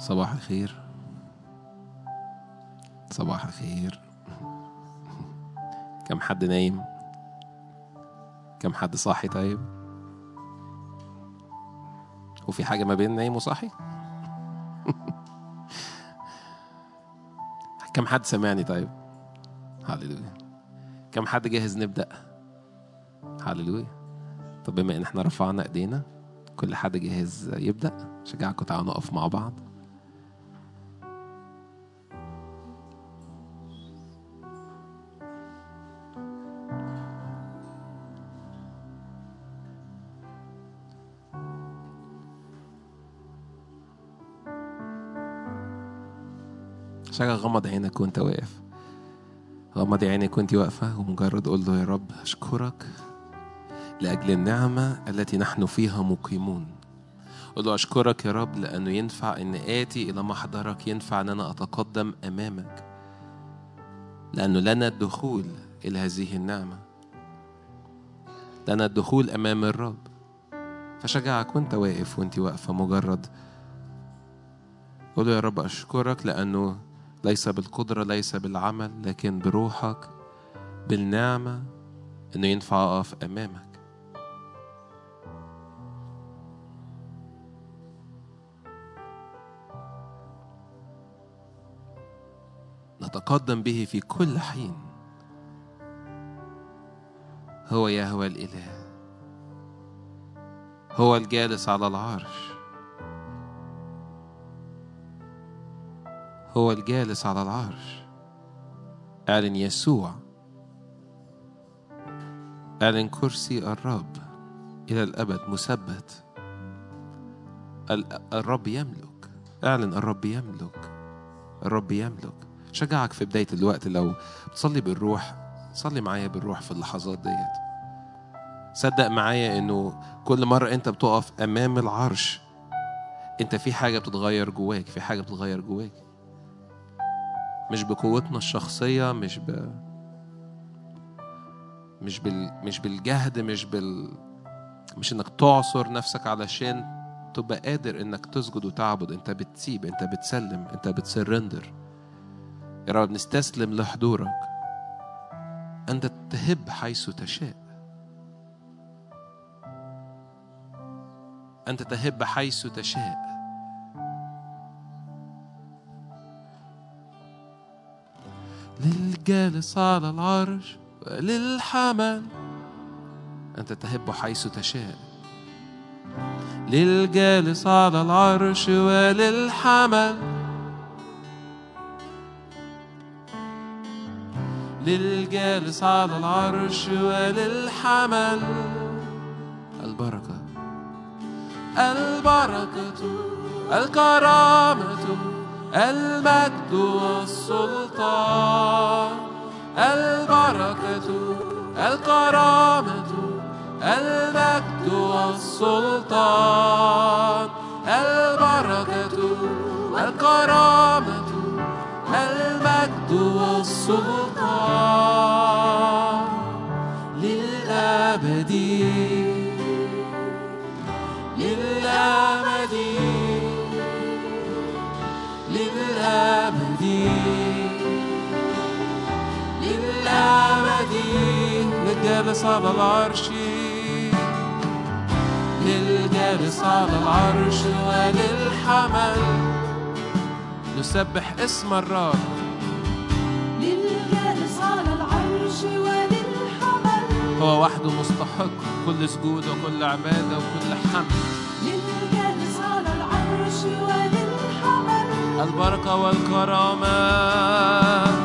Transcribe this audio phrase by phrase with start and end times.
[0.00, 0.80] صباح الخير.
[3.10, 4.00] صباح الخير.
[6.06, 6.84] كم حد نايم؟
[8.60, 9.60] كم حد صاحي طيب؟
[12.48, 13.70] وفي حاجة ما بين نايم وصاحي؟
[17.94, 18.88] كم حد سمعني طيب؟
[19.84, 20.34] هللويا
[21.12, 22.08] كم حد جاهز نبدأ؟
[23.42, 23.86] هللويا
[24.64, 26.02] طب بما إن إحنا رفعنا إيدينا
[26.56, 29.69] كل حد جاهز يبدأ؟ شجعكم تعالوا نقف مع بعض.
[47.20, 48.60] شجع غمض عينك وانت واقف.
[49.76, 52.86] غمض عينك وانت واقفة ومجرد قول له يا رب أشكرك
[54.00, 56.66] لأجل النعمة التي نحن فيها مقيمون.
[57.56, 62.14] قل له أشكرك يا رب لأنه ينفع أن آتي إلى محضرك ينفع أن أنا أتقدم
[62.24, 62.84] أمامك.
[64.32, 65.44] لأنه لنا الدخول
[65.84, 66.78] إلى هذه النعمة.
[68.68, 69.98] لنا الدخول أمام الرب.
[71.00, 73.26] فشجعك وانت واقف وانت واقفة مجرد
[75.16, 76.89] قل له يا رب أشكرك لأنه
[77.24, 80.10] ليس بالقدرة ليس بالعمل لكن بروحك
[80.88, 81.62] بالنعمة
[82.36, 83.70] إنه ينفع أقف أمامك.
[93.02, 94.74] نتقدم به في كل حين.
[97.68, 98.86] هو يهوى الإله.
[100.92, 102.49] هو الجالس على العرش.
[106.56, 108.02] هو الجالس على العرش.
[109.28, 110.14] اعلن يسوع
[112.82, 114.16] اعلن كرسي الرب
[114.90, 116.24] إلى الأبد مثبت.
[117.90, 119.30] ال- الرب يملك.
[119.64, 120.90] اعلن الرب يملك.
[121.62, 122.32] الرب يملك.
[122.72, 124.14] شجعك في بداية الوقت لو
[124.48, 125.34] بتصلي بالروح
[125.74, 127.70] صلي معايا بالروح في اللحظات ديت.
[128.74, 132.40] صدق معايا إنه كل مرة أنت بتقف أمام العرش
[133.40, 135.92] أنت في حاجة بتتغير جواك في حاجة بتتغير جواك.
[137.70, 139.70] مش بقوتنا الشخصية مش ب
[142.02, 144.10] مش بال مش بالجهد مش بال
[144.96, 147.00] مش إنك تعصر نفسك علشان
[147.34, 149.12] تبقى قادر إنك تسجد وتعبد.
[149.12, 151.72] أنت بتسيب أنت بتسلم أنت بتسرندر.
[152.88, 154.40] يا رب نستسلم لحضورك.
[155.88, 157.54] أنت تهب حيث تشاء.
[161.68, 163.29] أنت تهب حيث تشاء.
[168.84, 170.76] للجالس على العرش
[171.06, 172.22] وللحمل
[173.58, 174.96] أنت تهب حيث تشاء.
[176.70, 180.16] للجالس على العرش وللحمل.
[184.86, 188.40] للجالس على العرش وللحمل.
[189.84, 190.40] البركة.
[191.78, 193.00] البركة.
[193.72, 194.89] الكرامة.
[195.74, 196.72] المجد
[197.02, 198.30] والسلطان
[199.78, 201.08] البركة
[201.76, 203.10] الكرامة
[203.82, 206.10] المجد والسلطان
[207.88, 209.18] البركة
[209.98, 211.30] الكرامة
[212.14, 214.20] المجد والسلطان
[217.16, 218.52] للأبد
[221.38, 222.89] للأبد.
[225.60, 226.82] للأبد
[229.62, 230.92] للأبد
[231.86, 233.30] للجالس على العرش.
[235.64, 239.16] للجالس على العرش وللحمل.
[240.78, 242.14] نسبح اسم الرب.
[243.60, 247.04] للجالس على العرش وللحمل.
[247.40, 248.50] هو وحده مستحق
[248.86, 251.12] كل سجود وكل عبادة وكل حمد
[251.62, 254.29] للجالس على العرش وللحمل.
[255.42, 258.19] البركة والكرامة.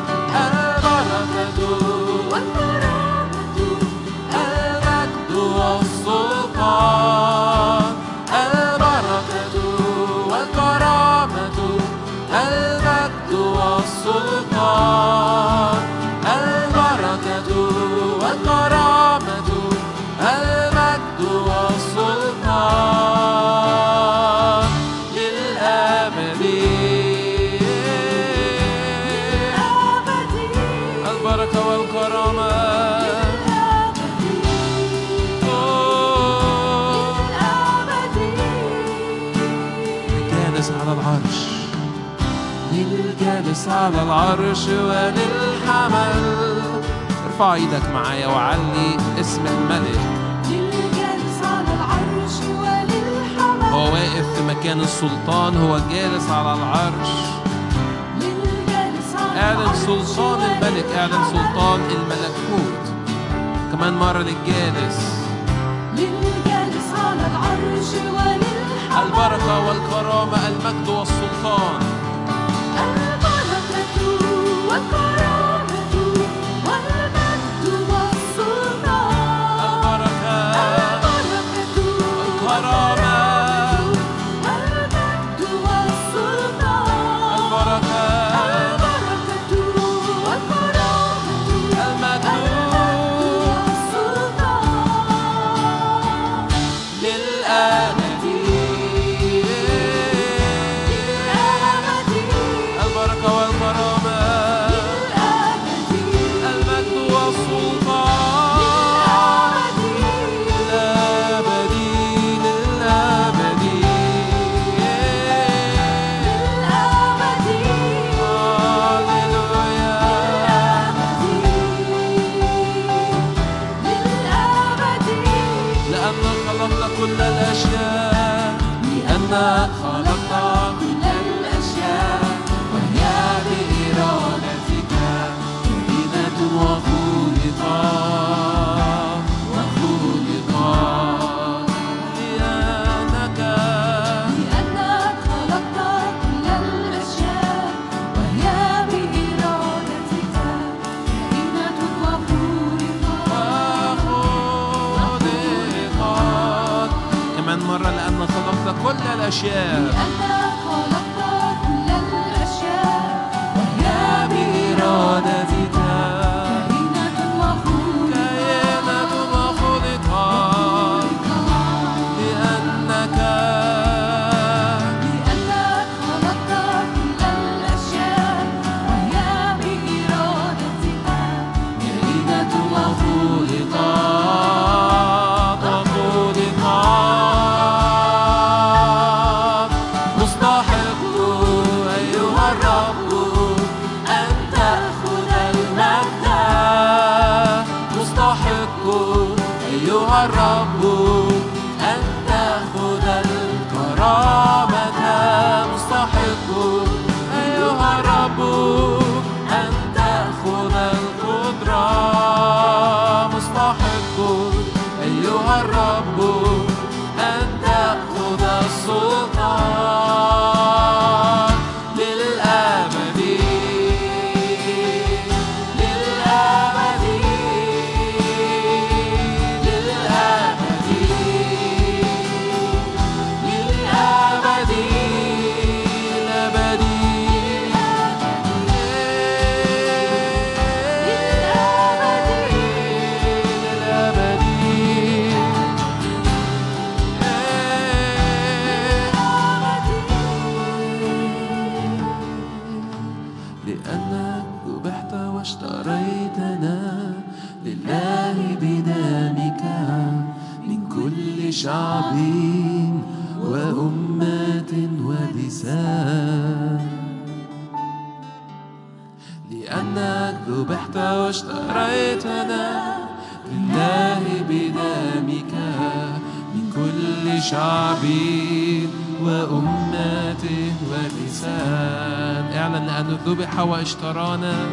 [43.86, 46.62] على العرش وللحمل.
[47.26, 50.00] ارفع إيدك معايا وعلي اسم الملك.
[50.50, 53.72] للجالس على العرش وللحمل.
[53.72, 57.08] هو واقف في مكان السلطان هو جالس على العرش.
[59.36, 62.84] أعلن سلطان الملك أعلن سلطان الملكوت.
[63.72, 64.98] كمان مرة للجالس.
[65.92, 69.06] للجالس على العرش وللحمل.
[69.06, 71.95] البركة والكرامة المجد والسلطان.
[74.66, 75.35] What?
[283.36, 284.68] ذبح واشترانا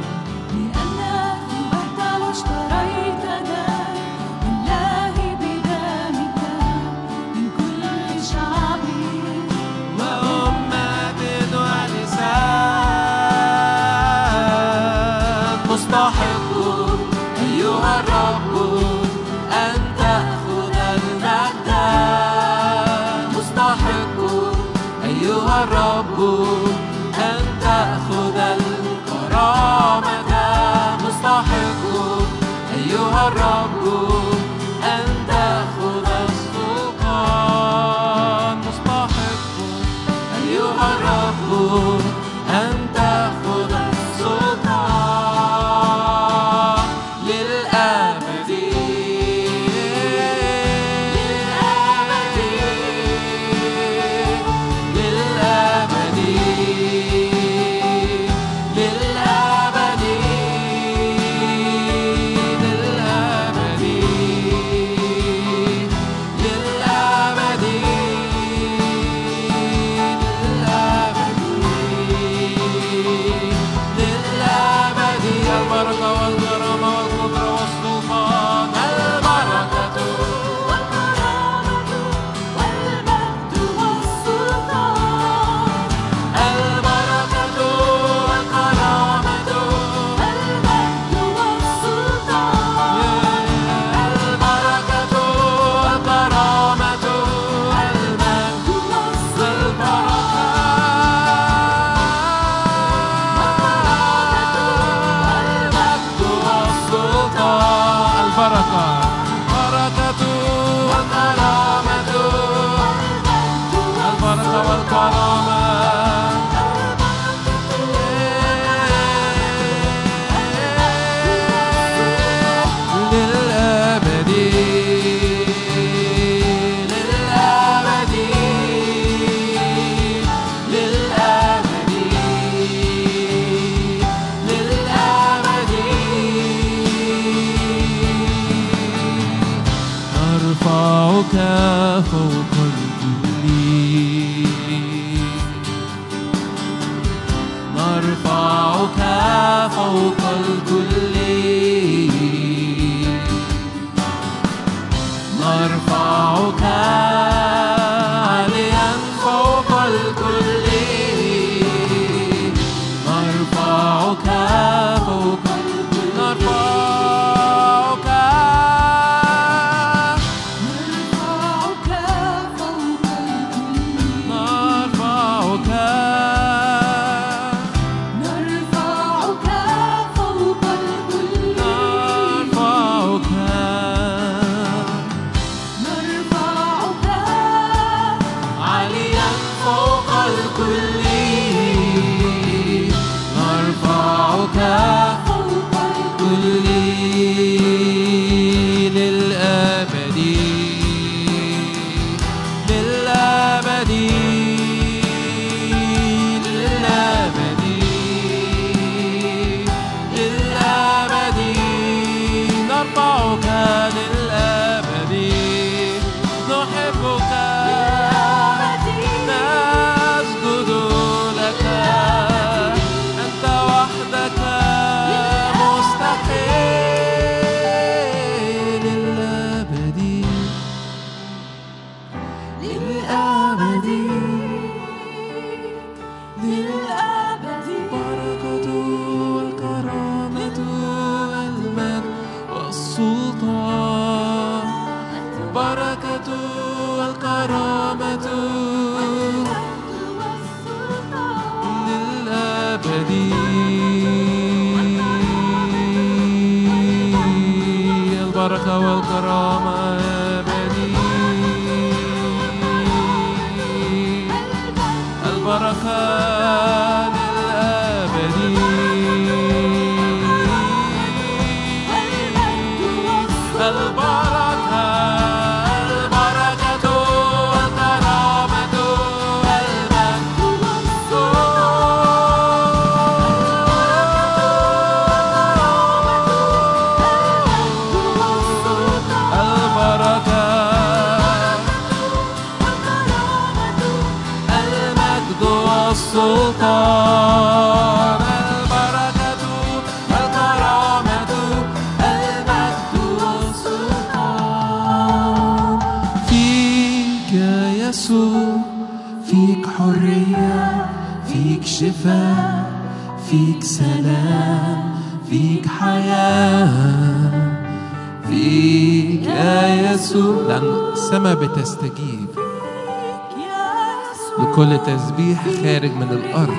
[326.34, 326.58] الأرض.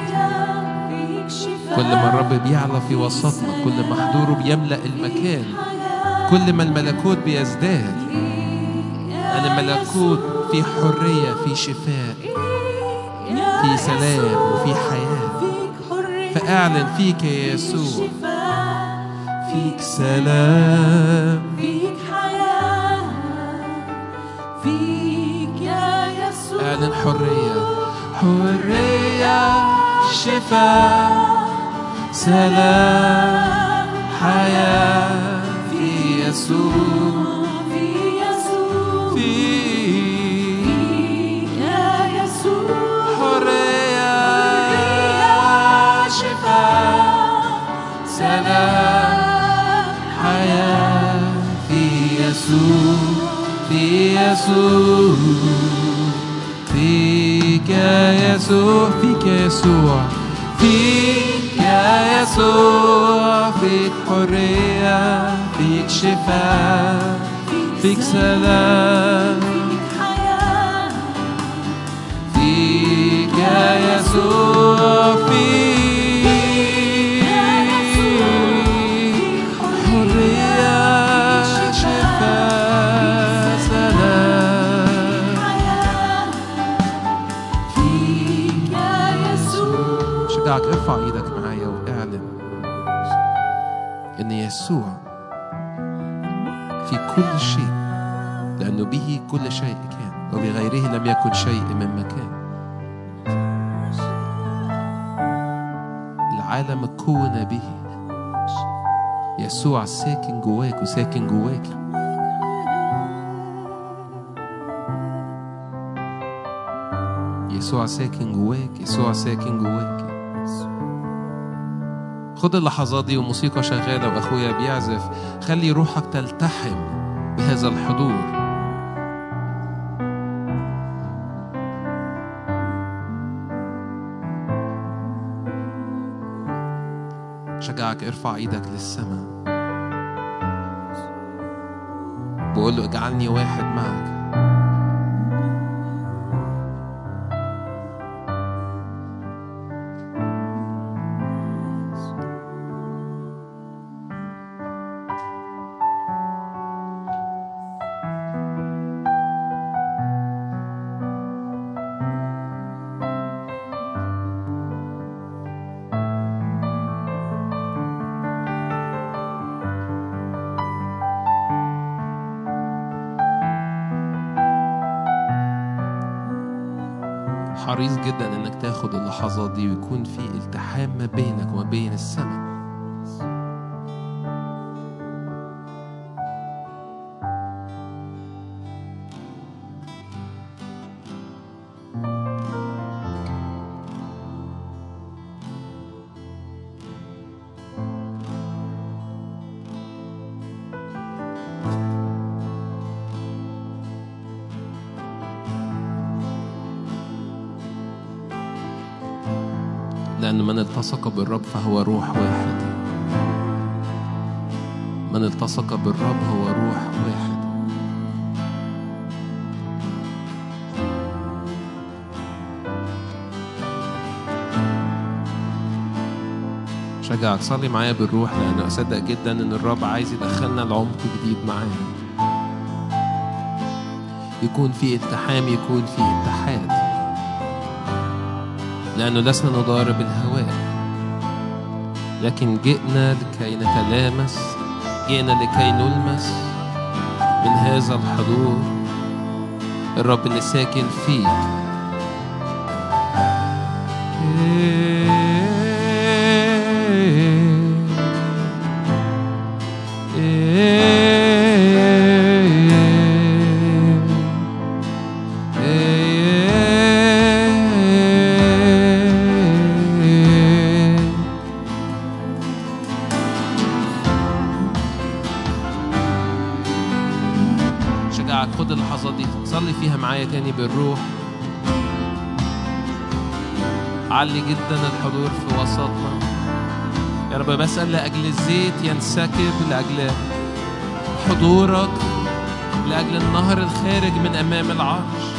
[1.77, 5.45] كل ما الرب بيعلى في وسطنا كل ما حضوره بيملأ المكان
[6.31, 7.95] كل ما الملكوت بيزداد
[9.13, 12.15] أن الملكوت في حرية في شفاء
[13.63, 15.35] في سلام وفي حياة.
[16.35, 18.07] فأعلن فيك يا يسوع.
[19.53, 21.43] فيك سلام.
[21.57, 23.03] فيك حياة
[24.63, 27.84] فيك يا يسوع أعلن حرية.
[28.21, 29.43] حرية
[30.13, 31.13] شفاء
[32.13, 33.89] سلام
[34.23, 36.73] حياة في يسوع.
[37.69, 37.85] في
[38.23, 39.15] يسوع.
[39.15, 39.33] في
[40.65, 43.05] فيك يا يسوع.
[43.21, 44.49] حرية
[46.09, 47.45] شفاء
[48.07, 51.33] سلام حياة
[51.69, 51.83] في
[52.23, 52.97] يسوع.
[53.69, 53.83] في
[54.17, 55.54] يسوع.
[58.55, 60.03] يسوع فيك يا يسوع
[60.59, 65.27] فيك يا يسوع فيك حرية
[65.59, 67.21] فيك شفاء
[67.83, 69.44] فيك سلام.
[99.35, 102.45] كل شيء كان وبغيره لم يكن شيء مما كان
[106.39, 107.63] العالم كون به.
[109.39, 111.67] يسوع ساكن جواك وساكن جواك.
[117.51, 120.05] يسوع ساكن جواك يسوع ساكن جواك.
[122.37, 125.11] خد اللحظات دي وموسيقى شغالة وأخويا بيعزف.
[125.41, 126.77] خلي روحك تلتحم
[127.37, 128.34] بهذا الحضور.
[137.95, 139.25] شجعك ارفع إيدك للسماء.
[142.55, 144.14] بقول له اجعلني واحد معك.
[179.35, 182.34] اللحظات دي ويكون في التحام ما بينك وما بين السماء.
[210.85, 212.63] التصق بالرب فهو روح واحد.
[215.13, 217.41] من التصق بالرب هو روح واحد.
[227.03, 231.67] شجعك صلي معايا بالروح لأن أصدق جدا إن الرب عايز يدخلنا لعمق جديد معاه
[234.43, 236.69] يكون في التحام يكون في اتحاد.
[238.99, 240.64] لأنه لسنا نضارب الهواء.
[242.25, 244.39] لكن جئنا لكي نتلامس
[245.09, 246.33] جئنا لكي نلمس
[247.19, 248.59] من هذا الحضور
[249.97, 251.27] الرب اللي ساكن فيك.
[284.25, 286.13] علي جدا الحضور في وسطنا.
[287.33, 290.11] يا رب بسأل لأجل الزيت ينسكب لأجل
[291.29, 291.91] حضورك
[292.89, 295.34] لأجل النهر الخارج من أمام العرش.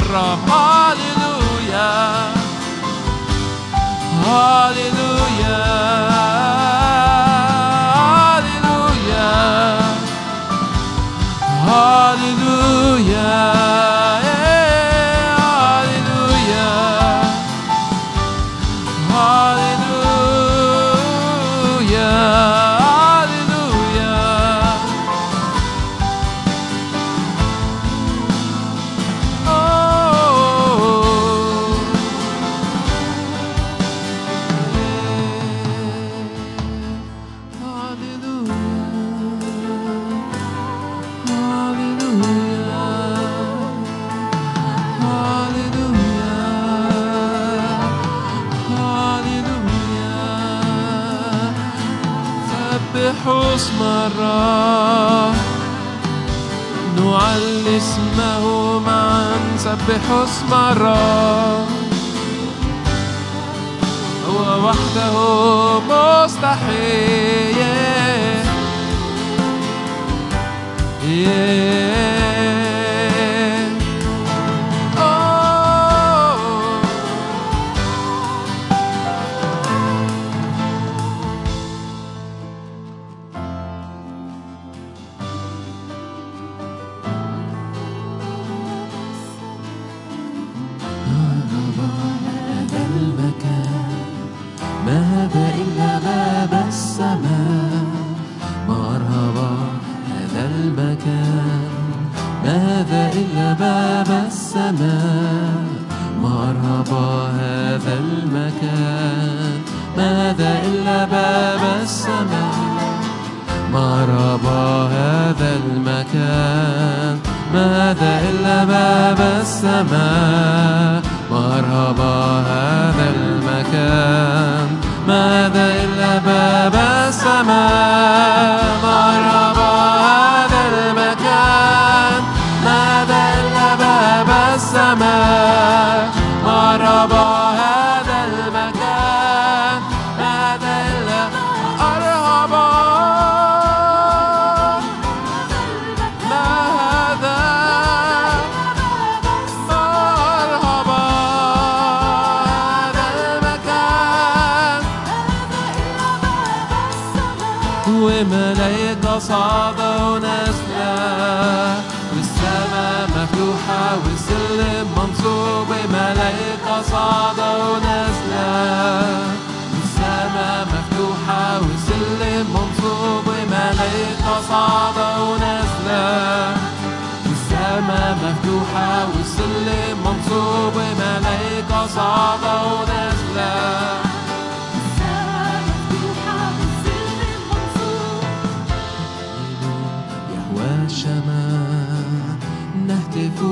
[0.00, 0.39] guitarra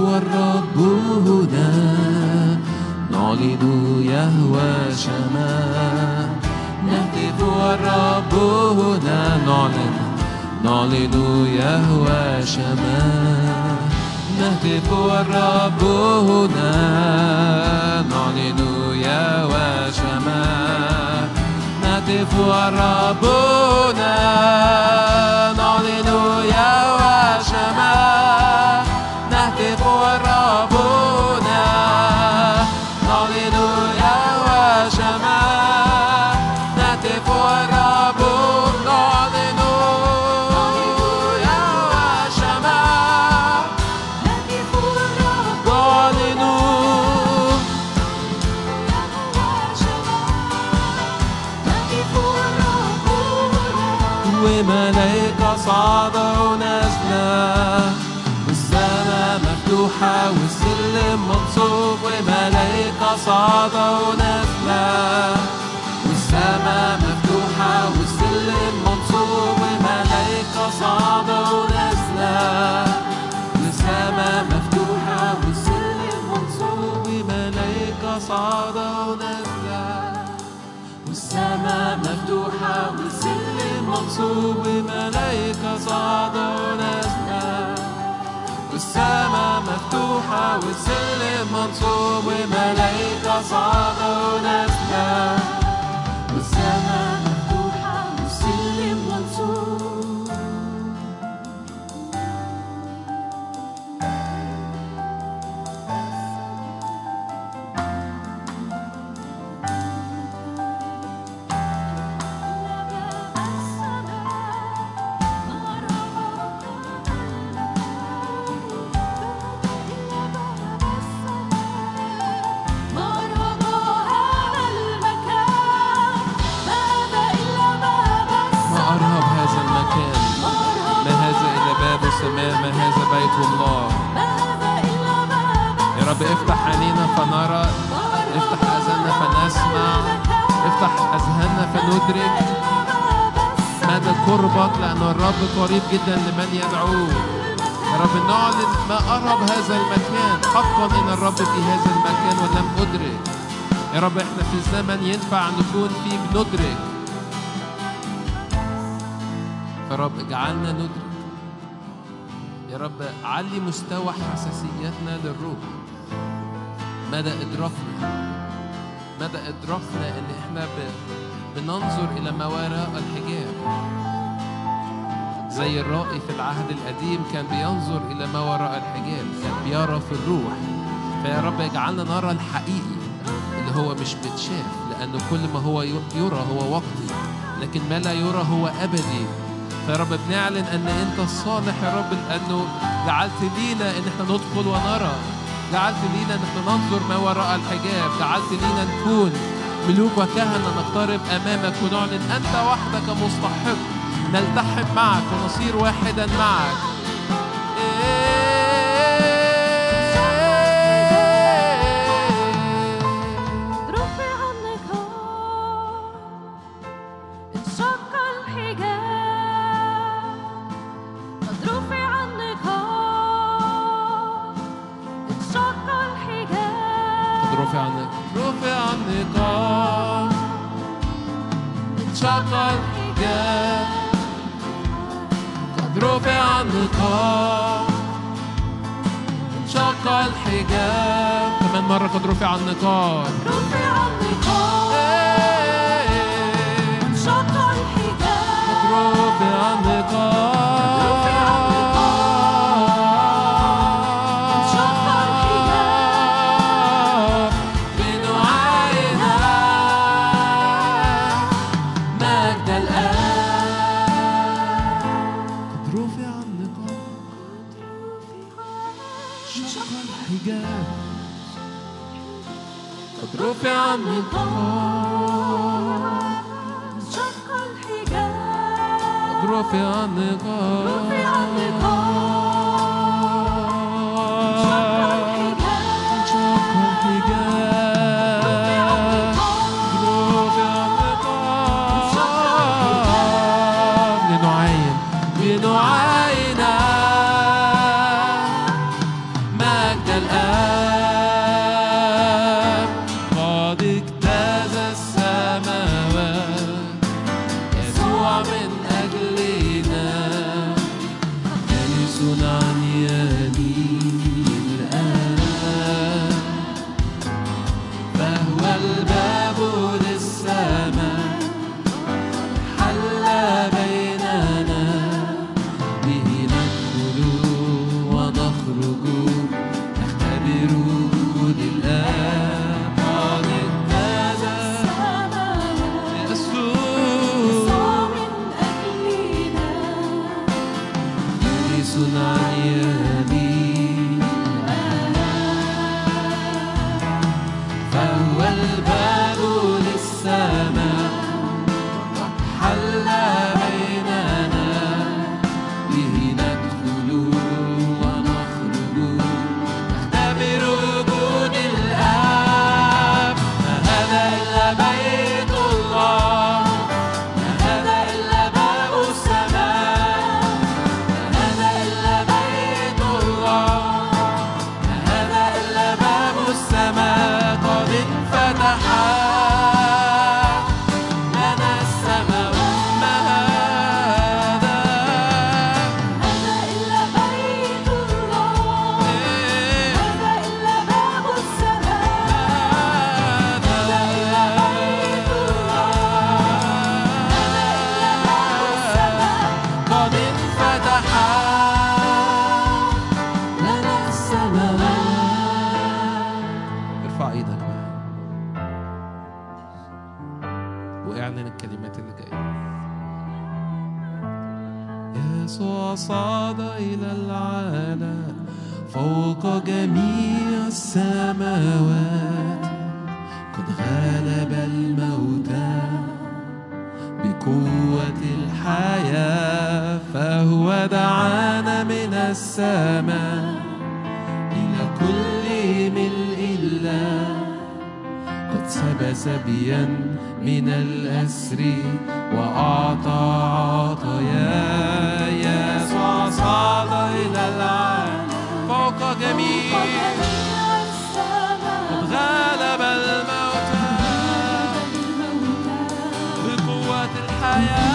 [0.09, 0.79] والرب
[1.27, 1.71] هنا
[3.13, 3.63] نعلن
[4.03, 6.29] يهوى الشماء
[6.87, 8.35] نهتف والرب
[8.79, 9.95] هنا نعلن
[10.65, 11.15] نعلن
[11.47, 13.38] يهوى الشماء
[14.39, 15.83] نهتف والرب
[16.29, 16.73] هنا
[18.11, 18.61] نعلن
[18.95, 21.29] يهوى الشماء
[21.83, 24.17] نهتف والرب هنا
[25.53, 26.09] نعلن
[26.45, 26.88] يهوى
[90.57, 95.58] والسلم منصوب وملايكة صعدة ونازلة
[141.99, 142.37] تدرك
[143.89, 147.11] مدى قربك لأن الرب قريب جدا لمن يدعوه.
[147.93, 150.39] يا رب نعلن ما قرب هذا المكان.
[150.55, 153.21] حقا إن الرب في هذا المكان ولم أدرك.
[153.95, 156.79] يا رب إحنا في زمن ينفع نكون فيه بندرك
[159.91, 161.09] يا رب اجعلنا ندرك.
[162.71, 165.63] يا رب علي مستوى حساسيتنا للروح.
[167.13, 168.29] مدى إدراكنا
[169.21, 170.77] مدى إدراكنا إن إحنا ب...
[171.61, 173.55] بننظر إلى ما وراء الحجاب.
[175.51, 180.53] زي الرائي في العهد القديم كان بينظر إلى ما وراء الحجاب كان بيرى في الروح.
[181.23, 182.99] فيا رب اجعلنا نرى الحقيقي
[183.59, 187.09] اللي هو مش بتشاف لأن كل ما هو يرى هو وقتي
[187.61, 189.27] لكن ما لا يرى هو أبدي.
[189.87, 192.65] فيا رب بنعلن أن أنت الصالح يا رب لأنه
[193.07, 195.13] جعلت لينا أن إحنا ندخل ونرى.
[195.73, 198.11] جعلت لينا أن إحنا ننظر ما وراء الحجاب.
[198.21, 199.33] جعلت لينا نكون.
[199.89, 203.77] ملوك وكهنة نقترب أمامك ونعلن أنت وحدك مستحق.
[204.33, 206.98] نلتحم معك ونصير واحدا معك.
[242.81, 243.38] God.
[299.99, 300.78] حتى الآن.
[457.67, 457.88] fire.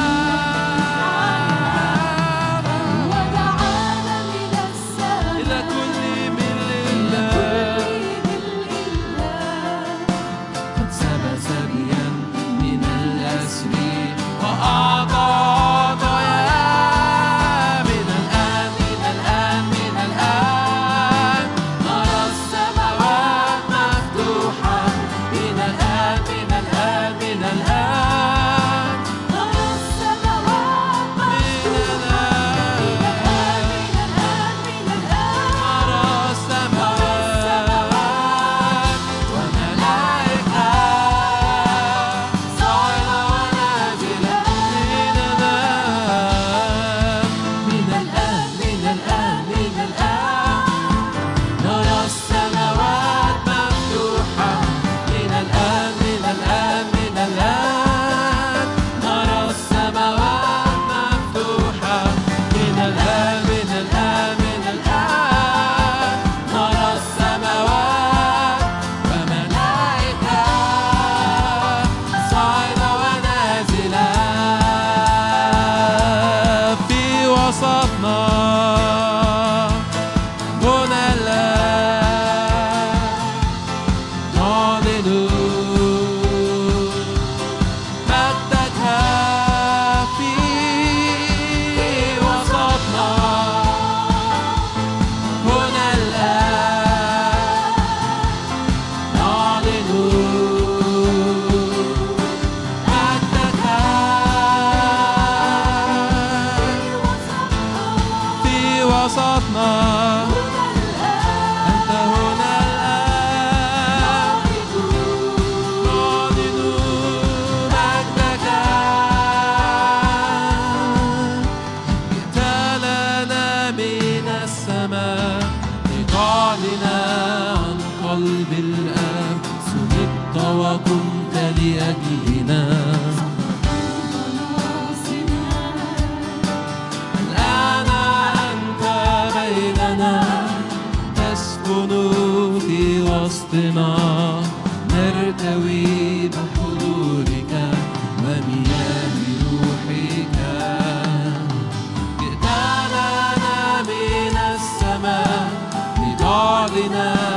[156.73, 157.32] أرضنا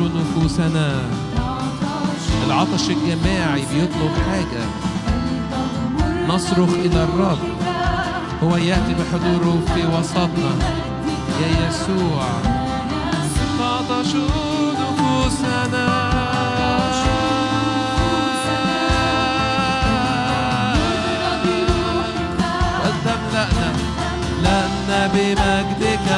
[0.00, 0.88] نفوسنا.
[2.46, 4.64] العطش الجماعي بيطلب حاجة.
[6.28, 7.38] نصرخ إلى الرب.
[8.42, 10.52] هو يأتي بحضوره في وسطنا.
[11.40, 12.26] يا يسوع
[13.58, 14.14] تعطش
[14.80, 16.10] نفوسنا.
[22.84, 23.72] وتملأنا
[24.40, 26.08] لنا بمجدك.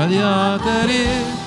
[0.00, 1.39] Pagliaterie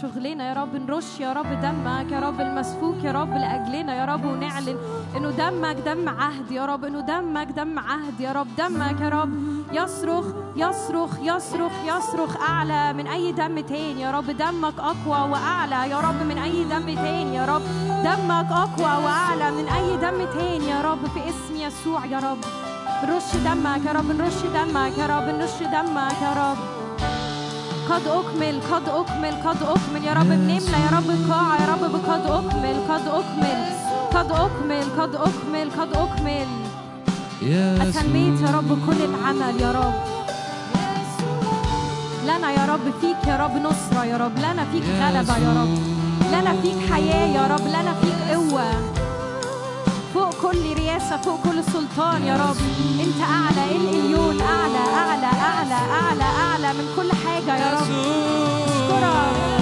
[0.00, 4.24] شغلنا يا رب نرش يا رب دمك يا رب المسفوك يا رب لأجلنا يا رب
[4.24, 4.76] ونعلن
[5.16, 9.30] إنه دمك دم عهد يا رب إنه دمك دم عهد يا رب دمك يا رب.
[9.72, 10.24] يصرخ
[10.56, 14.26] يصرخ يصرخ يصرخ أعلى من أي دم تاني يا رب.
[14.30, 17.62] دمك أقوى وأعلى يا رب من أي دم تاني يا رب.
[18.04, 21.06] دمك أقوى وأعلى من أي دم تاني يا رب.
[21.06, 22.38] في اسم يسوع يا رب.
[23.04, 26.71] نرش دمك يا رب نرش دمك يا رب نرش دمك يا رب.
[27.92, 30.04] قد أكمل قد أكمل قد أكمل.
[30.04, 33.60] يا رب بنملى يا رب القاعة يا رب بقد أكمل قد أكمل.
[34.14, 36.48] قد أكمل قد أكمل قد أكمل.
[37.82, 39.94] أتميت يا رب كل العمل يا رب.
[42.24, 44.38] لنا يا رب فيك يا رب نصرة يا رب.
[44.38, 45.78] لنا فيك غلبة يا رب.
[46.32, 47.66] لنا فيك حياة يا رب.
[47.66, 49.01] لنا فيك قوة.
[50.14, 52.56] فوق كل رياسة فوق كل سلطان يا رب.
[53.00, 57.90] انت أعلى الإليون أعلى أعلى أعلى أعلى أعلى من كل حاجة يا رب.
[58.62, 59.61] أشكرك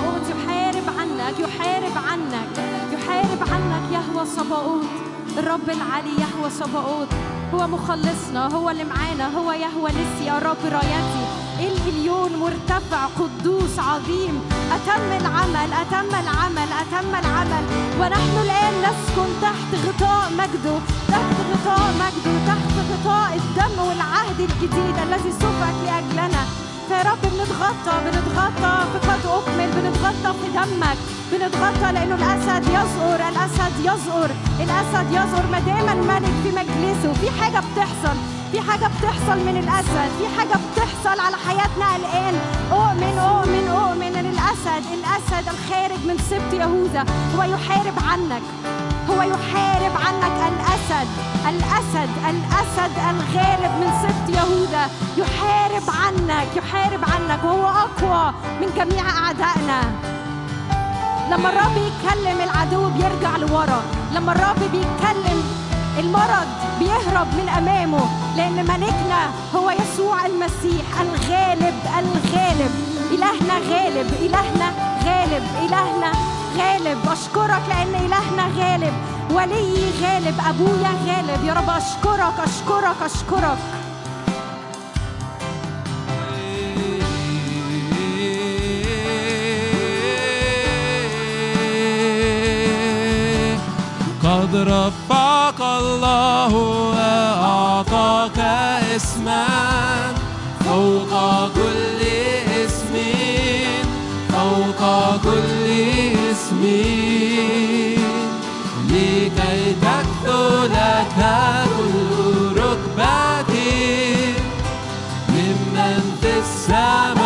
[0.00, 2.58] صباؤوت يحارب عنك يحارب عنك
[2.92, 4.84] يحارب عنك يهوى صباؤوت.
[5.38, 7.08] الرب العلي يهوى صباؤوت.
[7.54, 11.24] هو مخلصنا هو اللي معانا هو يهوى نسي يا رب رايتي.
[11.60, 14.42] الإليون مرتفع قدوس عظيم.
[14.72, 17.64] أتم العمل أتم العمل أتم العمل.
[18.00, 20.76] ونحن الآن نسكن تحت غطاء مجده
[21.08, 26.44] تحت غطاء مجده تحت غطاء الدم والعهد الجديد الذي سفك لأجلنا.
[26.90, 30.96] فيا رب بنتغطى بنتغطى في قد أكمل بنتغطى في دمك.
[31.32, 34.30] بنتغطى لأنه الأسد يزقر الأسد يزقر
[34.60, 37.12] الأسد يزقر ما دام الملك في مجلسه.
[37.12, 38.16] في حاجة بتحصل
[38.52, 42.34] في حاجة بتحصل من الأسد في حاجة بتحصل على حياتنا الآن.
[42.72, 47.04] أؤمن أؤمن أؤمن أن الأسد الأسد الخارج من سبط يهوذا
[47.36, 48.42] هو يحارب عنك.
[49.08, 51.08] هو يحارب عنك الأسد
[51.48, 59.80] الأسد الأسد الغالب من سبط يهوذا يحارب عنك يحارب عنك وهو أقوى من جميع أعدائنا.
[61.30, 63.82] لما الرب يتكلم العدو بيرجع لورا.
[64.14, 65.42] لما الرب بيتكلم
[65.98, 66.48] المرض
[66.78, 68.08] بيهرب من أمامه.
[68.36, 72.70] لأن ملكنا هو يسوع المسيح الغالب الغالب.
[73.10, 74.72] إلهنا غالب إلهنا
[75.04, 76.12] غالب إلهنا
[76.58, 78.94] غالب أشكرك لأن إلهنا غالب.
[79.30, 81.44] ولي غالب أبويا غالب.
[81.44, 83.58] يا رب أشكرك أشكرك أشكرك.
[94.24, 98.38] قد رفعك الله وأعطاك
[98.96, 99.46] اسما
[100.64, 101.12] فوق
[101.54, 102.00] كل
[102.64, 102.94] اسم
[104.32, 104.82] فوق
[105.24, 105.59] كل
[106.50, 106.62] اسم
[108.88, 111.18] لكي تكثر لك
[112.56, 113.54] ركبة
[115.28, 117.19] ممن في السماوات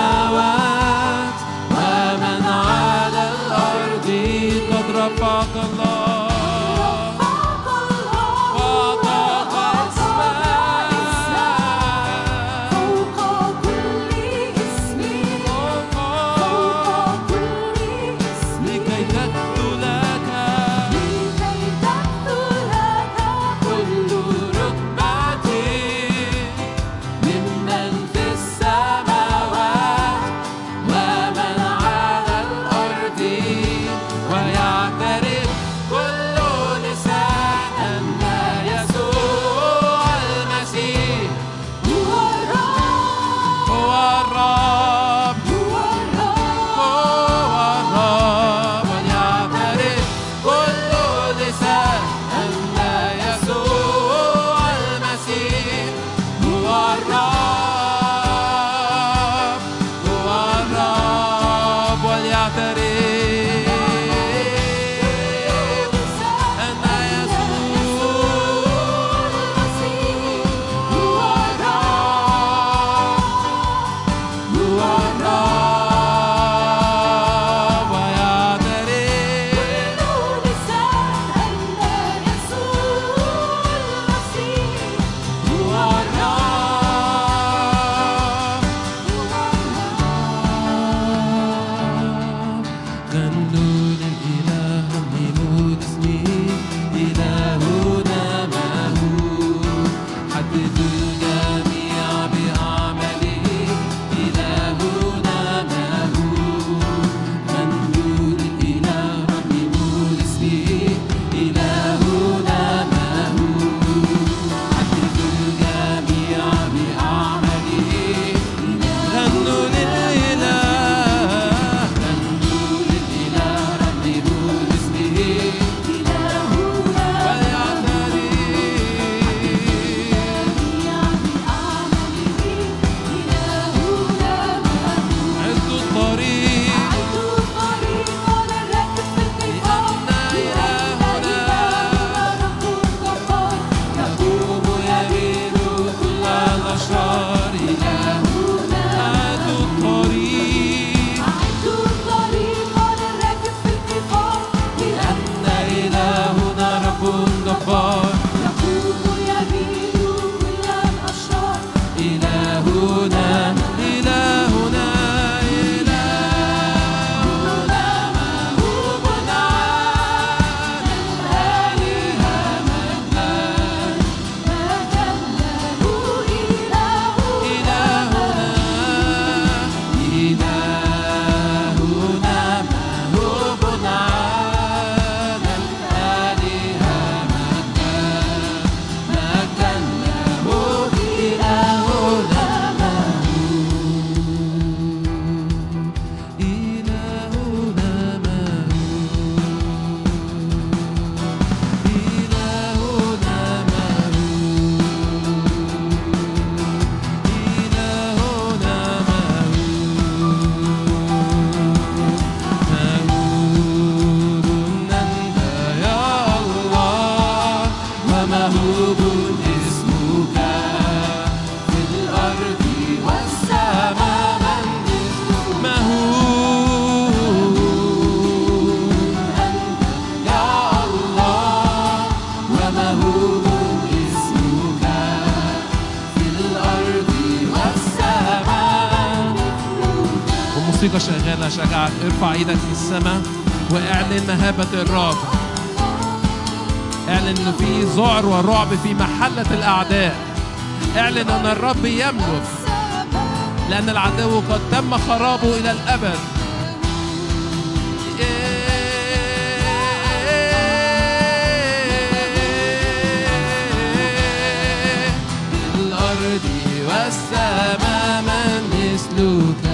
[244.44, 245.16] مهابة الرب
[247.08, 250.16] اعلن إنه في ذعر ورعب في محلة الأعداء.
[250.96, 252.42] اعلن أن الرب يملك.
[253.70, 256.18] لأن العدو قد تم خرابه إلى الأبد.
[265.74, 266.44] الأرض
[266.88, 269.73] والسماء من مثلك.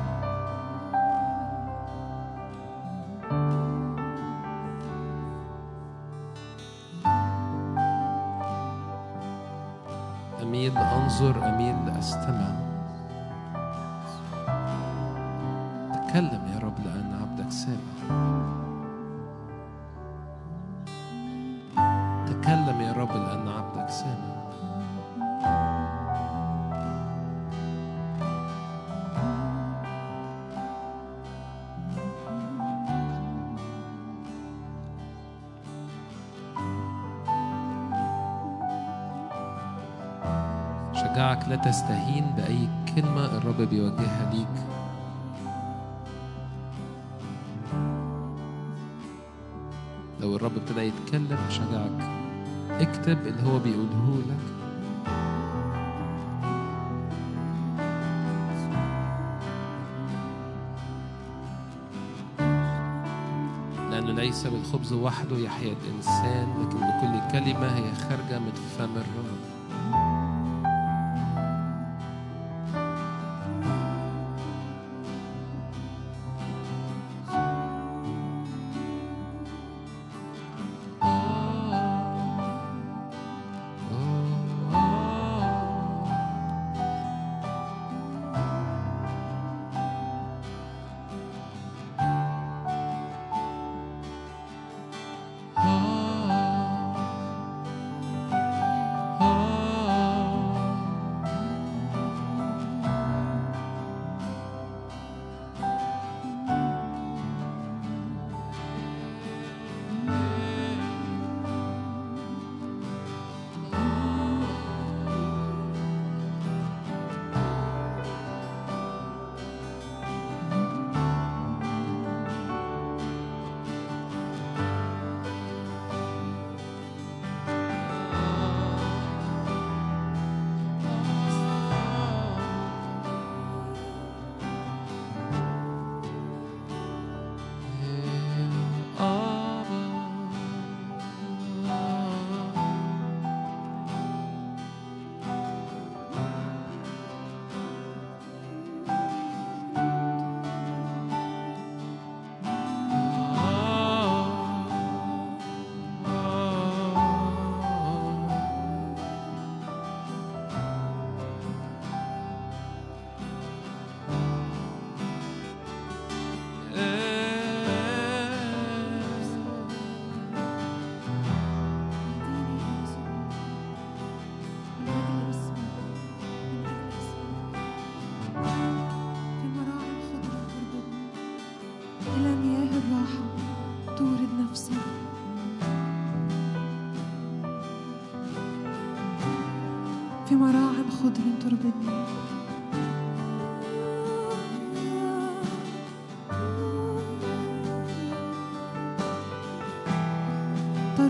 [64.41, 69.50] ليس بالخبز وحده يحيا الإنسان لكن بكل كلمة هي خارجة من فم الرب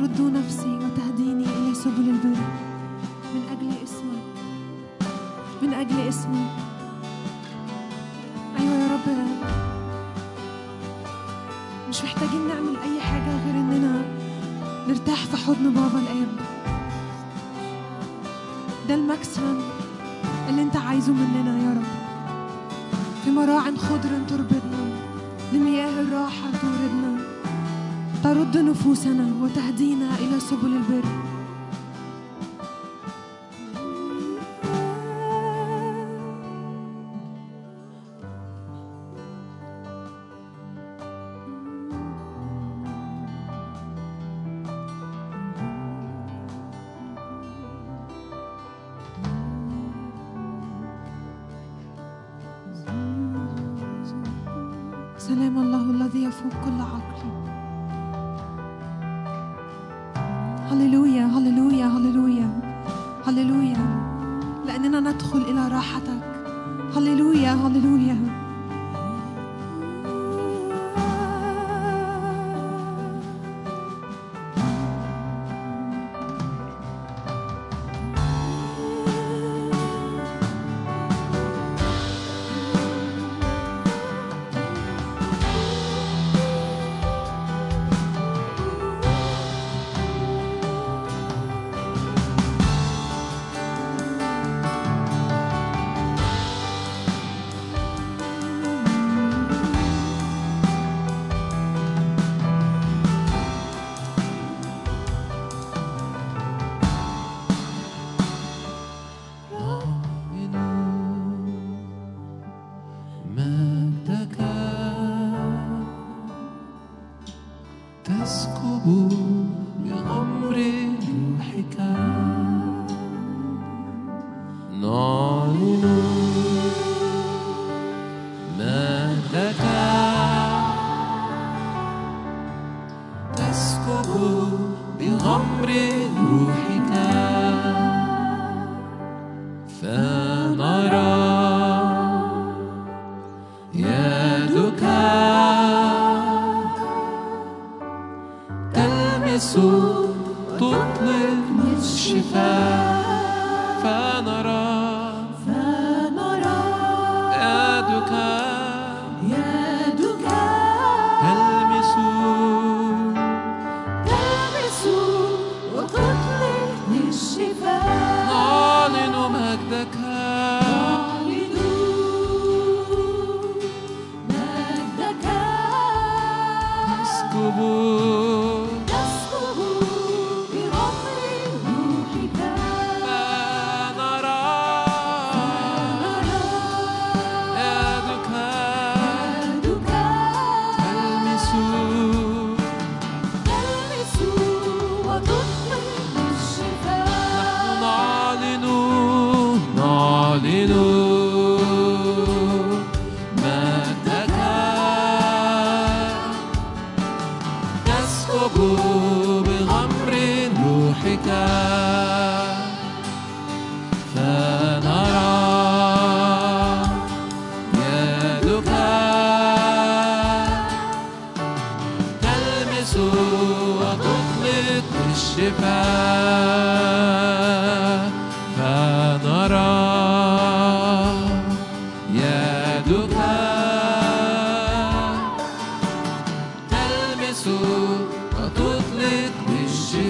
[0.02, 2.42] ترد نفسي وتهديني إلى سبل البر.
[3.34, 4.24] من أجل اسمك.
[5.62, 6.52] من أجل اسمك.
[8.60, 9.08] أيوة يا رب.
[11.90, 14.02] مش محتاجين نعمل أي حاجة غير إننا
[14.88, 16.36] نرتاح في حضن بابا الآب.
[18.88, 19.62] ده الماكسيمم
[20.50, 21.88] اللي أنت عايزه مننا يا رب.
[23.26, 24.71] في مراعٍ خضر تربطنا.
[28.24, 31.31] ترد نفوسنا وتهدينا إلى سبل البر.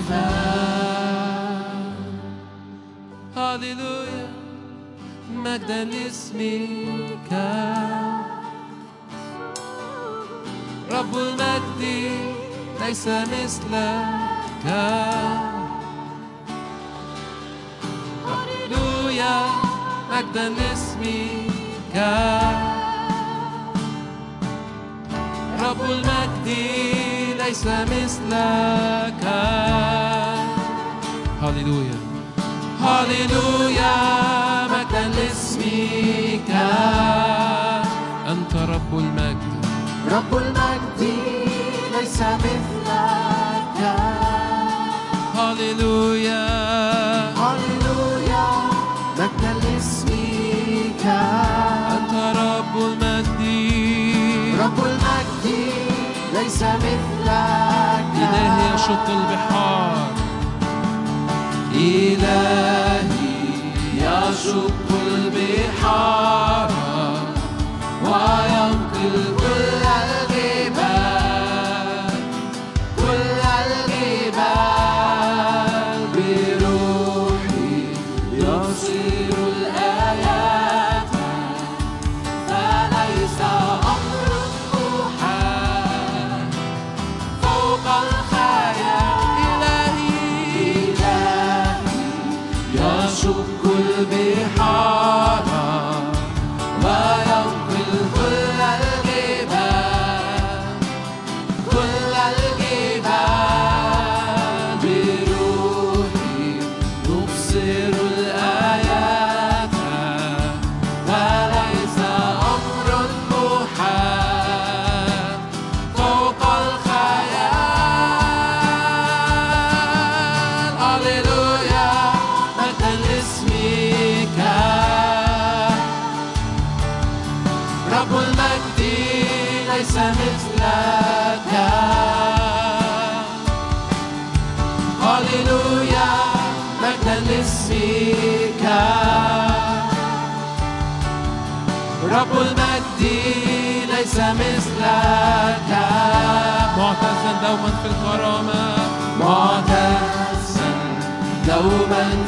[0.02, 1.93] بالشفاء
[3.38, 4.28] هاليلويا
[5.32, 7.32] مجدا لاسمك
[10.91, 11.82] رب المجد
[12.82, 14.65] ليس مثلك.
[18.26, 19.36] هاليلويا
[20.11, 21.95] مجدا لاسمك
[25.60, 26.48] رب المجد
[27.45, 29.23] ليس مثلك.
[31.41, 31.99] هاليلويا
[32.81, 33.93] هاليلويا
[34.68, 36.49] مجدا لاسمك.
[38.31, 39.65] أنت رب المجد.
[40.11, 41.01] رب المجد
[41.99, 43.80] ليس مثلك.
[45.35, 46.47] هاليلويا
[47.43, 48.47] هللويا
[49.19, 51.05] مجدا لاسمك.
[51.97, 53.41] أنت رب المجد.
[54.61, 55.45] رب المجد
[56.34, 57.20] ليس مثلك.
[58.82, 60.08] يشق البحار.
[61.74, 63.02] إلهي
[63.98, 66.51] يشق البحار.
[147.52, 148.76] دوما في الكرامة
[149.19, 150.72] معتزا
[151.48, 152.20] دوما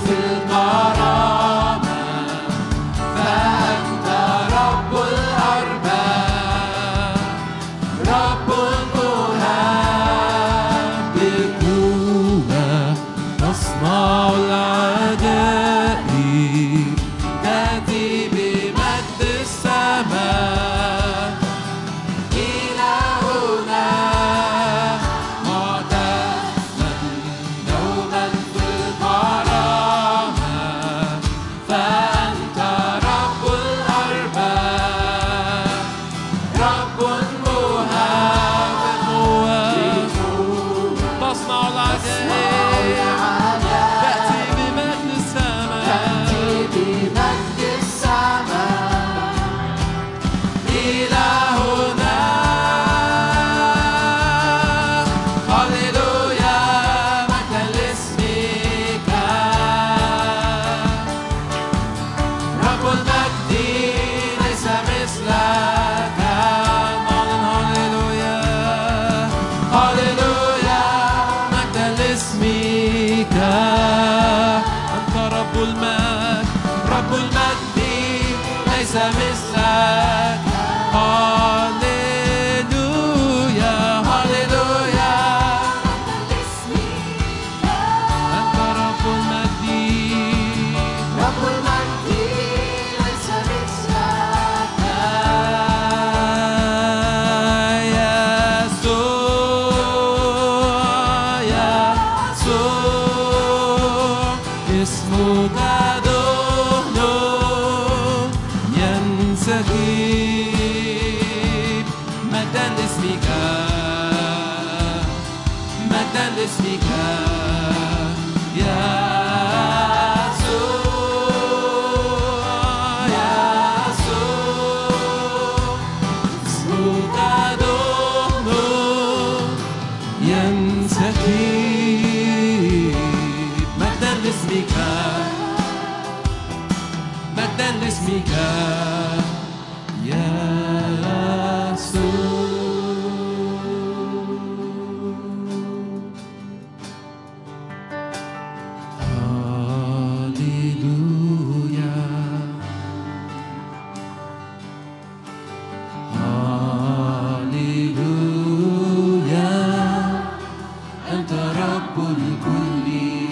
[161.63, 163.22] رب الكل.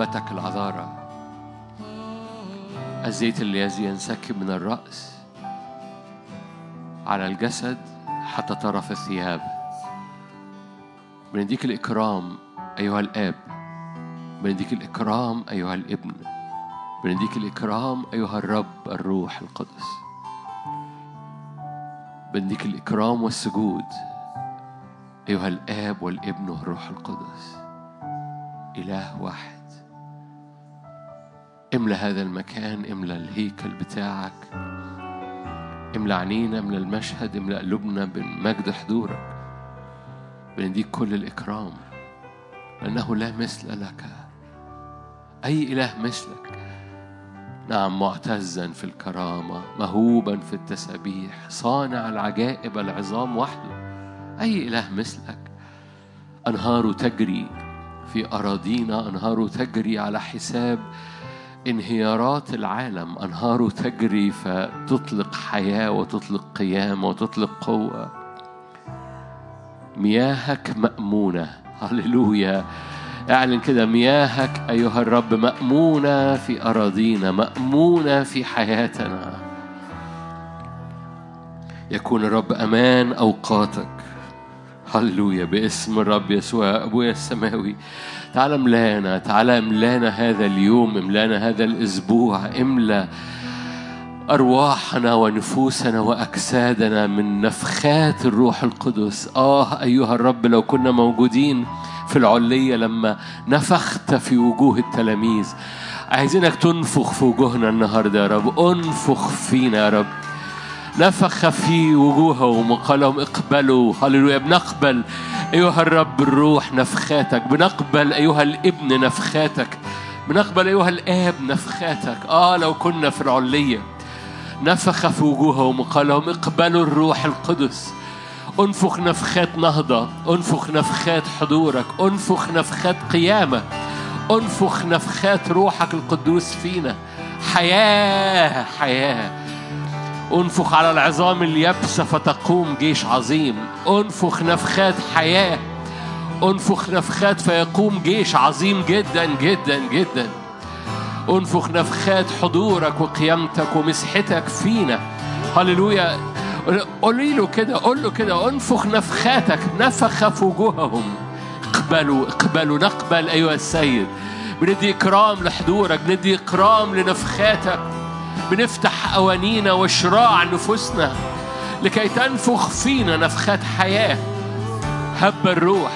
[0.00, 0.88] لذلك أحبتك العذارى.
[3.06, 5.18] الزيت الذي ينسكب من الرأس
[7.06, 7.78] على الجسد
[8.08, 9.40] حتى طرف الثياب.
[11.34, 12.38] بنديك الإكرام
[12.78, 13.34] أيها الآب.
[14.42, 16.12] بنديك الإكرام أيها الابن.
[17.04, 19.86] بنديك الإكرام أيها الرب الروح القدس.
[22.32, 23.84] بنديك الإكرام والسجود
[25.28, 27.56] أيها الآب والابن والروح القدس.
[28.76, 29.59] إله واحد.
[31.74, 34.32] املى هذا المكان املى الهيكل بتاعك
[35.96, 39.36] املى عينينا املى المشهد املى قلوبنا بمجد حضورك
[40.58, 41.72] بنديك كل الإكرام
[42.82, 44.04] لأنه لا مثل لك.
[45.44, 46.58] أي إله مثلك؟
[47.68, 53.70] نعم معتزا في الكرامة مهوبا في التسابيح صانع العجائب العظام وحده.
[54.40, 55.38] أي إله مثلك؟
[56.46, 57.46] أنهار تجري
[58.12, 60.78] في أراضينا أنهار تجري على حساب
[61.66, 68.10] انهيارات العالم أنهار تجري فتطلق حياة وتطلق قيامة وتطلق قوة.
[69.96, 71.50] مياهك مأمونة.
[71.80, 72.64] هللويا.
[73.30, 73.86] اعلن كده.
[73.86, 79.34] مياهك أيها الرب مأمونة في أراضينا مأمونة في حياتنا.
[81.90, 83.88] يكون الرب أمان أوقاتك.
[84.94, 85.44] هللويا.
[85.44, 87.76] باسم الرب يسوع أبويا السماوي.
[88.34, 92.46] تعالى املانا تعالى املانا هذا اليوم املانا هذا الأسبوع.
[92.60, 93.08] املا
[94.30, 99.30] أرواحنا ونفوسنا وأجسادنا من نفخات الروح القدس.
[99.36, 101.66] آه أيها الرب لو كنا موجودين
[102.08, 103.16] في العلية لما
[103.48, 105.48] نفخت في وجوه التلاميذ
[106.08, 108.60] عايزينك تنفخ في وجوهنا النهاردة يا رب.
[108.60, 110.06] انفخ فينا يا رب.
[110.98, 115.04] نفخ في وجوههم وقال لهم اقبلوا هللويا بنقبل.
[115.54, 119.78] أيها الرب الروح نفخاتك بنقبل أيها الابن نفخاتك
[120.28, 122.18] بنقبل أيها الآب نفخاتك.
[122.28, 123.82] آه لو كنا في العلية.
[124.62, 127.92] نفخ في وجوههم وقال لهم اقبلوا الروح القدس.
[128.60, 133.62] انفخ نفخات نهضة انفخ نفخات حضورك انفخ نفخات قيامة
[134.30, 136.94] انفخ نفخات روحك القدوس فينا.
[137.54, 139.30] حياة حياة.
[140.32, 143.56] انفخ على العظام اليابسة فتقوم جيش عظيم.
[143.88, 145.58] انفخ نفخات حياة.
[146.42, 150.28] انفخ نفخات فيقوم جيش عظيم جدا جدا جدا.
[151.28, 154.98] انفخ نفخات حضورك وقيامتك ومسحتك فينا.
[155.56, 156.18] هللويا.
[157.02, 158.48] قولي له كده قول له كده.
[158.48, 159.60] انفخ نفخاتك.
[159.80, 161.14] نفخ في وجوههم
[161.74, 164.06] اقبلوا اقبلوا نقبل أيها السيد.
[164.62, 167.80] بندي إكرام لحضورك بندي إكرام لنفخاتك.
[168.50, 171.12] بنفتح أوانينا وشراع نفوسنا
[171.82, 174.18] لكي تنفخ فينا نفخات حياة.
[175.20, 175.92] هب الروح.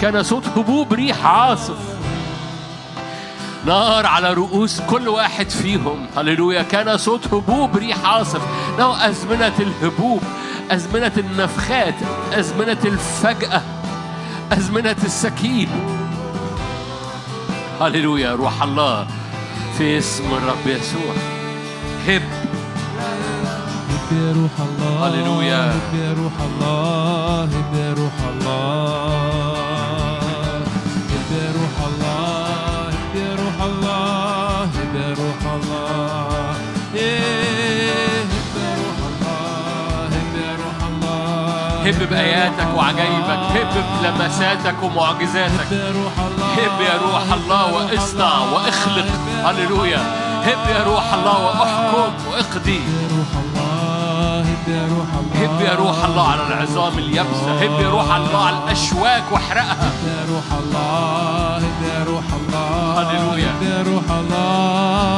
[0.00, 1.78] كان صوت هبوب ريح عاصف.
[3.66, 6.06] نار على رؤوس كل واحد فيهم.
[6.16, 6.62] هللويا.
[6.62, 8.40] كان صوت هبوب ريح عاصف.
[8.78, 10.22] له أزمنة الهبوب.
[10.70, 11.94] أزمنة النفخات.
[12.32, 13.62] أزمنة الفجأة.
[14.52, 15.68] أزمنة السكين.
[17.80, 18.32] هللويا.
[18.32, 19.06] روح الله.
[19.78, 21.14] في اسم الرب يسوع.
[22.08, 22.22] هب
[23.90, 25.64] هب يا روح الله هللويا.
[25.70, 29.04] هب يا روح الله هب يا روح الله
[31.12, 36.56] هب يا روح الله هب يا روح الله هب يا روح الله.
[36.94, 43.42] هب يا روح الله هب يا روح الله هب بآياتك وعجائبك.
[43.54, 45.68] هب بلمساتك ومعجزاتك.
[46.56, 49.06] هب يا روح الله واصنع واخلق.
[49.44, 50.23] هللويا.
[50.44, 56.40] هب يا روح الله واحكم واقضي هب يا روح الله هب يا روح الله على
[56.46, 62.04] العظام اليابسة هب يا روح الله على الأشواك واحرقها هب يا روح الله هب يا
[62.08, 63.50] روح الله هللويا.
[63.50, 65.14] هب يا روح الله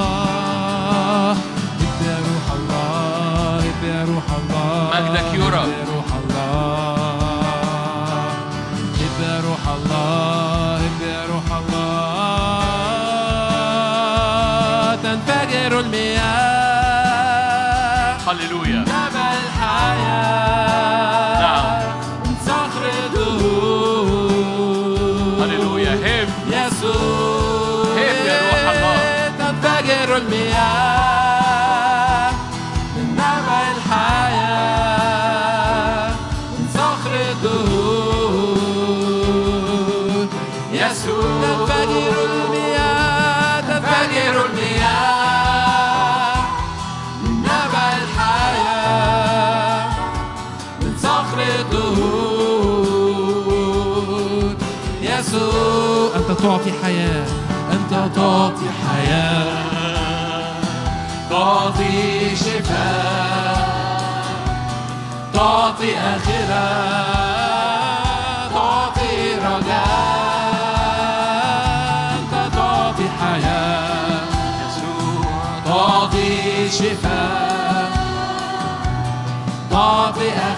[1.32, 5.65] هب يا روح الله هب يا روح الله مجدك يرى.
[56.47, 57.27] تعطي حياة
[57.73, 59.66] أنت تعطي حياة.
[61.31, 63.77] تعطي شفاء
[65.35, 66.66] تعطي آخرة
[68.55, 69.97] تعطي رجاء.
[72.18, 74.20] أنت تعطي حياة.
[75.64, 77.90] تعطي شفاء.
[79.70, 80.56] تعطي آخرة.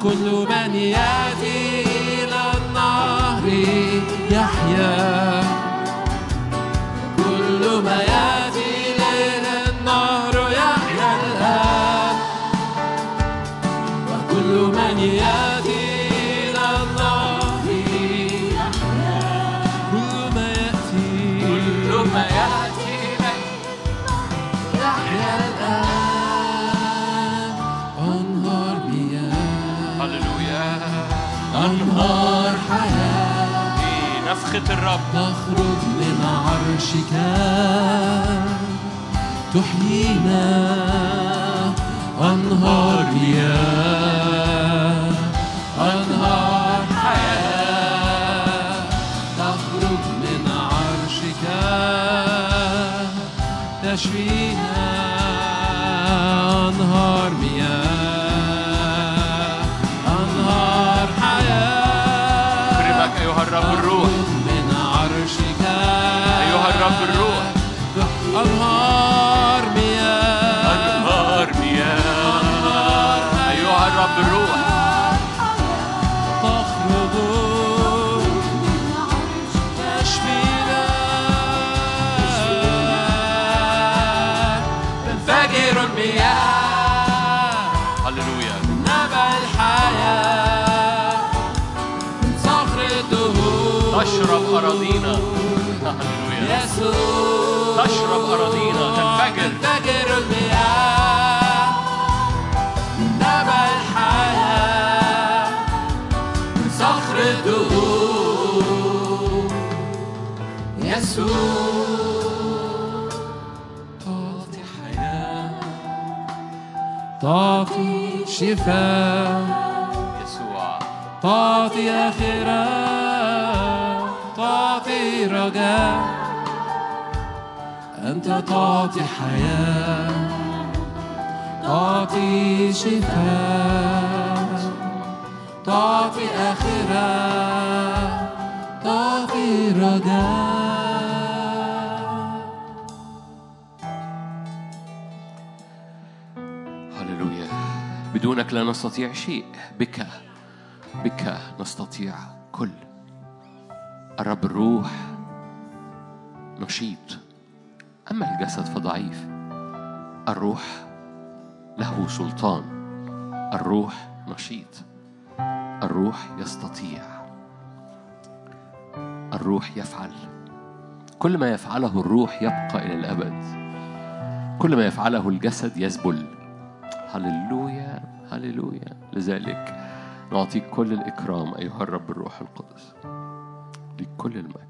[0.00, 3.48] وكل من يأتي إلى النهر
[4.30, 5.44] يحيا.
[7.16, 8.39] كل ما يأتي
[34.50, 35.00] نفخة الرب.
[35.12, 37.12] تخرج من عرشك.
[39.54, 40.44] تحيينا.
[42.20, 45.10] أنهار مياه
[45.80, 48.84] أنهار حياة.
[49.38, 51.42] تخرج من عرشك.
[53.82, 54.39] تشفينا
[94.70, 95.12] أراضينا.
[96.50, 97.84] يسوع.
[97.84, 98.86] تشرب أراضينا.
[98.96, 99.48] تنفجر.
[99.62, 101.70] تنفجر المياه.
[103.16, 105.48] نبع الحياة.
[106.56, 108.62] من صخر الدهور
[110.78, 111.26] يسوع.
[114.04, 115.50] تعطي حياة.
[117.22, 119.40] تعطي شفاء.
[120.24, 120.78] يسوع.
[121.22, 122.99] تعطي تعطي
[125.26, 126.20] رجاء
[127.98, 130.30] أنت تعطي حياة
[131.62, 134.60] تعطي شفاء
[135.64, 137.10] تعطي آخرة
[138.84, 140.60] تعطي رجاء
[146.98, 147.48] هللويا.
[148.14, 149.44] بدونك لا نستطيع شيء.
[149.78, 150.06] بك
[151.04, 152.14] بك نستطيع
[152.52, 152.70] كل
[154.20, 154.90] الرب الروح
[156.60, 157.18] نشيط.
[158.10, 159.26] أما الجسد فضعيف.
[160.28, 160.62] الروح
[161.78, 162.62] له سلطان.
[163.54, 164.84] الروح نشيط.
[165.82, 167.02] الروح يستطيع.
[169.32, 170.12] الروح يفعل.
[171.18, 173.44] كل ما يفعله الروح يبقى إلى الأبد.
[174.58, 176.26] كل ما يفعله الجسد يذبل
[177.08, 178.02] هللويا
[178.32, 178.96] هللويا.
[179.12, 179.90] لذلك
[180.32, 182.94] نعطيك كل الإكرام أيها الرب الروح القدس.
[184.00, 184.69] لكل المجد